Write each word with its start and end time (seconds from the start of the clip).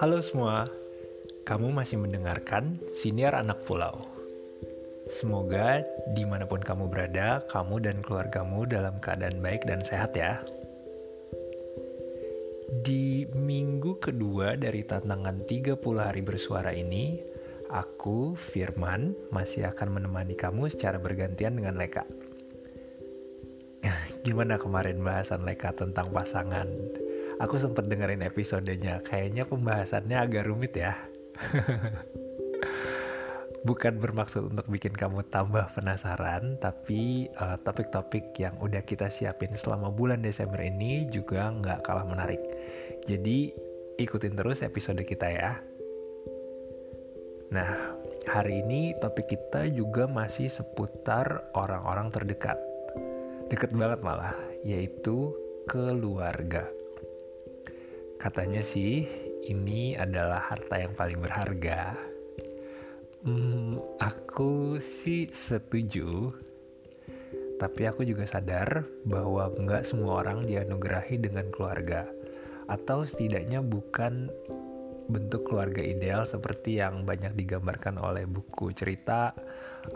Halo 0.00 0.24
semua, 0.24 0.64
kamu 1.44 1.68
masih 1.68 2.00
mendengarkan 2.00 2.80
Siniar 2.96 3.36
Anak 3.36 3.68
Pulau. 3.68 4.08
Semoga 5.20 5.84
di 6.16 6.24
mana 6.24 6.48
pun 6.48 6.64
kamu 6.64 6.88
berada, 6.88 7.44
kamu 7.52 7.84
dan 7.84 8.00
keluargamu 8.00 8.64
dalam 8.64 8.96
keadaan 9.04 9.44
baik 9.44 9.68
dan 9.68 9.84
sehat 9.84 10.16
ya. 10.16 10.40
Di 12.80 13.28
minggu 13.36 14.00
kedua 14.00 14.56
dari 14.56 14.80
tantangan 14.80 15.44
30 15.44 15.76
hari 16.00 16.24
bersuara 16.24 16.72
ini, 16.72 17.20
aku, 17.68 18.32
Firman, 18.32 19.12
masih 19.28 19.68
akan 19.68 20.00
menemani 20.00 20.32
kamu 20.32 20.72
secara 20.72 20.96
bergantian 20.96 21.52
dengan 21.52 21.76
Leka. 21.76 22.27
Gimana 24.28 24.60
kemarin 24.60 25.00
bahasan 25.00 25.48
Leka 25.48 25.72
tentang 25.72 26.12
pasangan? 26.12 26.68
aku 27.38 27.56
sempat 27.58 27.86
dengerin 27.86 28.22
episodenya. 28.26 29.00
Kayaknya 29.06 29.46
pembahasannya 29.46 30.16
agak 30.18 30.46
rumit 30.46 30.74
ya. 30.74 30.94
Bukan 33.66 33.98
bermaksud 33.98 34.54
untuk 34.54 34.70
bikin 34.70 34.94
kamu 34.94 35.26
tambah 35.34 35.66
penasaran 35.74 36.62
tapi 36.62 37.26
eh, 37.26 37.56
topik-topik 37.66 38.30
yang 38.38 38.54
udah 38.62 38.80
kita 38.86 39.10
siapin 39.10 39.50
selama 39.58 39.90
bulan 39.90 40.22
Desember 40.22 40.62
ini 40.62 41.10
juga 41.10 41.50
nggak 41.50 41.82
kalah 41.82 42.06
menarik. 42.06 42.38
Jadi 43.04 43.50
ikutin 43.98 44.38
terus 44.38 44.62
episode 44.62 45.02
kita 45.02 45.26
ya. 45.26 45.58
Nah 47.50 47.98
hari 48.30 48.62
ini 48.62 48.94
topik 49.02 49.26
kita 49.26 49.66
juga 49.74 50.06
masih 50.06 50.46
seputar 50.46 51.50
orang-orang 51.58 52.14
terdekat 52.14 52.67
deket 53.48 53.72
banget 53.72 54.00
malah 54.04 54.36
yaitu 54.64 55.32
keluarga 55.68 56.68
Katanya 58.18 58.66
sih 58.66 59.06
ini 59.46 59.94
adalah 59.94 60.42
harta 60.50 60.82
yang 60.82 60.90
paling 60.98 61.22
berharga. 61.22 61.94
Hmm, 63.22 63.78
aku 64.02 64.82
sih 64.82 65.30
setuju. 65.30 66.34
Tapi 67.62 67.86
aku 67.86 68.02
juga 68.02 68.26
sadar 68.26 68.82
bahwa 69.06 69.46
nggak 69.54 69.86
semua 69.86 70.26
orang 70.26 70.42
dianugerahi 70.42 71.22
dengan 71.22 71.46
keluarga. 71.54 72.10
Atau 72.66 73.06
setidaknya 73.06 73.62
bukan 73.62 74.34
bentuk 75.08 75.48
keluarga 75.48 75.80
ideal 75.80 76.28
seperti 76.28 76.84
yang 76.84 77.08
banyak 77.08 77.32
digambarkan 77.32 77.96
oleh 77.96 78.28
buku 78.28 78.76
cerita 78.76 79.32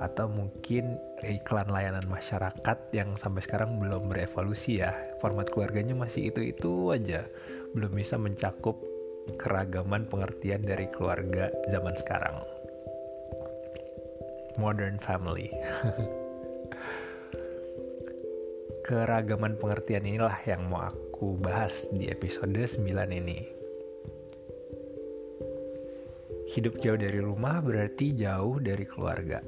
atau 0.00 0.24
mungkin 0.24 0.96
iklan 1.20 1.68
layanan 1.68 2.08
masyarakat 2.08 2.78
yang 2.96 3.12
sampai 3.20 3.44
sekarang 3.44 3.76
belum 3.76 4.08
berevolusi 4.08 4.80
ya. 4.80 4.96
Format 5.20 5.52
keluarganya 5.52 5.92
masih 5.92 6.32
itu-itu 6.32 6.96
aja 6.96 7.28
belum 7.76 7.92
bisa 7.92 8.16
mencakup 8.16 8.80
keragaman 9.36 10.08
pengertian 10.08 10.64
dari 10.64 10.88
keluarga 10.90 11.52
zaman 11.68 11.92
sekarang. 12.00 12.40
Modern 14.56 14.96
family. 14.96 15.52
Keragaman 18.82 19.56
pengertian 19.62 20.02
inilah 20.04 20.36
yang 20.42 20.66
mau 20.66 20.90
aku 20.90 21.38
bahas 21.38 21.86
di 21.94 22.10
episode 22.10 22.50
9 22.50 22.82
ini. 23.14 23.61
Hidup 26.52 26.84
jauh 26.84 27.00
dari 27.00 27.16
rumah 27.16 27.64
berarti 27.64 28.12
jauh 28.12 28.60
dari 28.60 28.84
keluarga. 28.84 29.40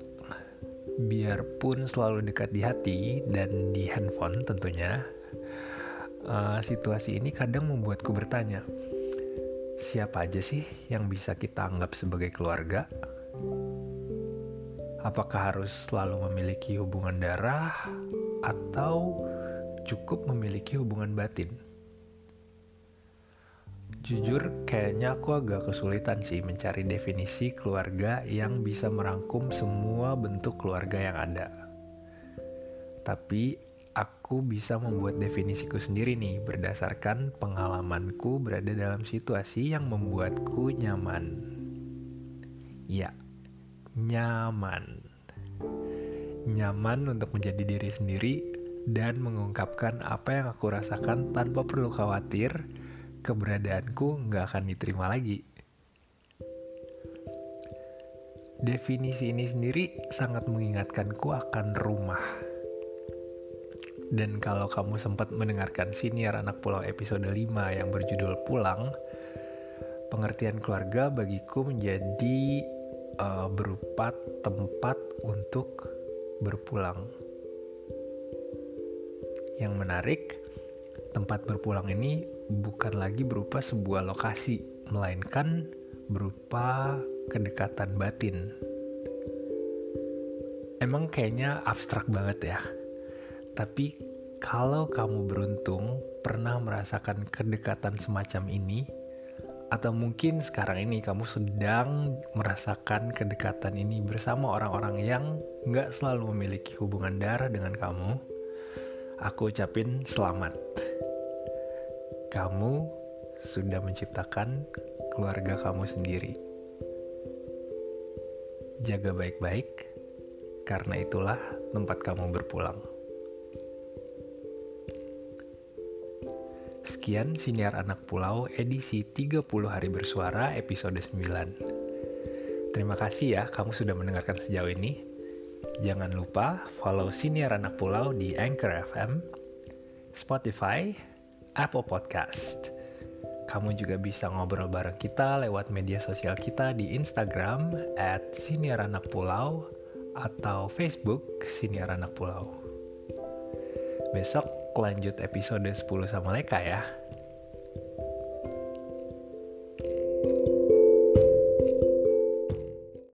Biarpun 1.05 1.85
selalu 1.85 2.25
dekat 2.33 2.49
di 2.57 2.65
hati 2.65 3.21
dan 3.29 3.77
di 3.77 3.85
handphone 3.93 4.41
tentunya, 4.49 5.05
uh, 6.25 6.65
situasi 6.65 7.21
ini 7.21 7.29
kadang 7.29 7.69
membuatku 7.69 8.09
bertanya, 8.09 8.65
siapa 9.85 10.25
aja 10.25 10.41
sih 10.41 10.65
yang 10.89 11.05
bisa 11.13 11.37
kita 11.37 11.69
anggap 11.69 11.93
sebagai 11.93 12.33
keluarga? 12.33 12.89
Apakah 15.05 15.53
harus 15.53 15.77
selalu 15.93 16.33
memiliki 16.33 16.81
hubungan 16.81 17.21
darah 17.21 17.85
atau 18.41 19.29
cukup 19.85 20.25
memiliki 20.25 20.81
hubungan 20.81 21.13
batin? 21.13 21.53
Jujur, 24.05 24.69
kayaknya 24.69 25.17
aku 25.17 25.41
agak 25.41 25.65
kesulitan 25.65 26.21
sih 26.21 26.45
mencari 26.45 26.85
definisi 26.85 27.57
keluarga 27.57 28.21
yang 28.29 28.61
bisa 28.61 28.93
merangkum 28.93 29.49
semua 29.49 30.13
bentuk 30.13 30.61
keluarga 30.61 31.01
yang 31.01 31.17
ada. 31.17 31.49
Tapi 33.01 33.57
aku 33.97 34.45
bisa 34.45 34.77
membuat 34.77 35.17
definisiku 35.17 35.81
sendiri 35.81 36.21
nih 36.21 36.37
berdasarkan 36.45 37.33
pengalamanku 37.41 38.45
berada 38.45 38.77
dalam 38.77 39.09
situasi 39.09 39.73
yang 39.73 39.89
membuatku 39.89 40.69
nyaman. 40.77 41.41
Ya, 42.85 43.09
nyaman. 43.97 45.01
Nyaman 46.45 47.09
untuk 47.09 47.33
menjadi 47.33 47.65
diri 47.65 47.89
sendiri 47.89 48.35
dan 48.85 49.17
mengungkapkan 49.17 50.05
apa 50.05 50.45
yang 50.45 50.47
aku 50.53 50.77
rasakan 50.77 51.33
tanpa 51.33 51.65
perlu 51.65 51.89
khawatir 51.89 52.53
keberadaanku 53.25 54.29
nggak 54.29 54.53
akan 54.53 54.65
diterima 54.69 55.09
lagi. 55.09 55.41
Definisi 58.61 59.33
ini 59.33 59.49
sendiri 59.49 60.13
sangat 60.13 60.45
mengingatkanku 60.47 61.33
akan 61.33 61.73
rumah 61.81 62.23
dan 64.15 64.39
kalau 64.39 64.71
kamu 64.71 64.95
sempat 65.01 65.35
mendengarkan 65.35 65.91
siniar 65.91 66.39
anak 66.39 66.63
pulau 66.63 66.85
episode 66.87 67.27
5 67.27 67.35
yang 67.51 67.89
berjudul 67.91 68.47
Pulang, 68.47 68.95
pengertian 70.13 70.63
keluarga 70.63 71.11
bagiku 71.11 71.67
menjadi 71.67 72.63
uh, 73.19 73.51
berupa 73.51 74.15
tempat 74.47 74.95
untuk 75.27 75.89
berpulang. 76.45 77.11
Yang 79.59 79.75
menarik, 79.75 80.23
tempat 81.15 81.47
berpulang 81.47 81.89
ini 81.89 82.27
bukan 82.51 82.99
lagi 82.99 83.23
berupa 83.23 83.63
sebuah 83.63 84.05
lokasi, 84.05 84.61
melainkan 84.91 85.71
berupa 86.11 86.99
kedekatan 87.31 87.97
batin. 87.97 88.51
Emang 90.83 91.09
kayaknya 91.09 91.65
abstrak 91.65 92.05
banget 92.11 92.53
ya 92.53 92.61
tapi 93.55 93.95
kalau 94.43 94.91
kamu 94.91 95.31
beruntung 95.31 96.03
pernah 96.27 96.59
merasakan 96.59 97.23
kedekatan 97.31 97.97
semacam 98.03 98.51
ini, 98.51 98.83
atau 99.71 99.95
mungkin 99.95 100.43
sekarang 100.43 100.85
ini 100.85 101.01
kamu 101.01 101.25
sedang 101.25 102.19
merasakan 102.35 103.15
kedekatan 103.15 103.79
ini 103.79 104.03
bersama 104.03 104.59
orang-orang 104.59 104.97
yang 105.01 105.25
nggak 105.71 105.95
selalu 105.95 106.35
memiliki 106.35 106.75
hubungan 106.83 107.17
darah 107.17 107.49
dengan 107.49 107.73
kamu, 107.79 108.19
aku 109.23 109.55
ucapin 109.55 110.03
selamat. 110.05 110.53
Kamu 112.35 112.91
sudah 113.47 113.79
menciptakan 113.79 114.67
keluarga 115.15 115.55
kamu 115.63 115.87
sendiri. 115.87 116.35
Jaga 118.83 119.15
baik-baik, 119.15 119.71
karena 120.67 121.07
itulah 121.07 121.39
tempat 121.71 122.03
kamu 122.03 122.35
berpulang. 122.35 122.83
Sekian 126.91 127.39
Siniar 127.39 127.79
Anak 127.79 128.03
Pulau 128.11 128.51
edisi 128.51 129.07
30 129.07 129.47
Hari 129.71 129.87
Bersuara 129.95 130.59
episode 130.59 130.99
9. 130.99 132.75
Terima 132.75 132.99
kasih 132.99 133.29
ya 133.31 133.43
kamu 133.47 133.71
sudah 133.71 133.95
mendengarkan 133.95 134.43
sejauh 134.43 134.75
ini. 134.75 135.07
Jangan 135.87 136.11
lupa 136.11 136.67
follow 136.83 137.15
Siniar 137.15 137.55
Anak 137.55 137.79
Pulau 137.79 138.11
di 138.11 138.35
Anchor 138.35 138.75
FM, 138.91 139.23
Spotify, 140.19 141.14
Apple 141.55 141.87
Podcast. 141.87 142.75
Kamu 143.47 143.79
juga 143.79 143.95
bisa 143.95 144.27
ngobrol 144.27 144.67
bareng 144.67 144.99
kita 144.99 145.39
lewat 145.47 145.71
media 145.71 146.03
sosial 146.03 146.35
kita 146.35 146.75
di 146.75 146.99
Instagram 146.99 147.71
at 147.95 148.25
Pulau 149.15 149.71
atau 150.19 150.67
Facebook 150.67 151.23
Siniar 151.59 151.95
Anak 151.95 152.19
Pulau. 152.19 152.51
Besok 154.11 154.47
lanjut 154.75 155.15
episode 155.23 155.67
10 155.71 155.87
sama 156.11 156.35
Leka 156.35 156.59
ya. 156.59 156.83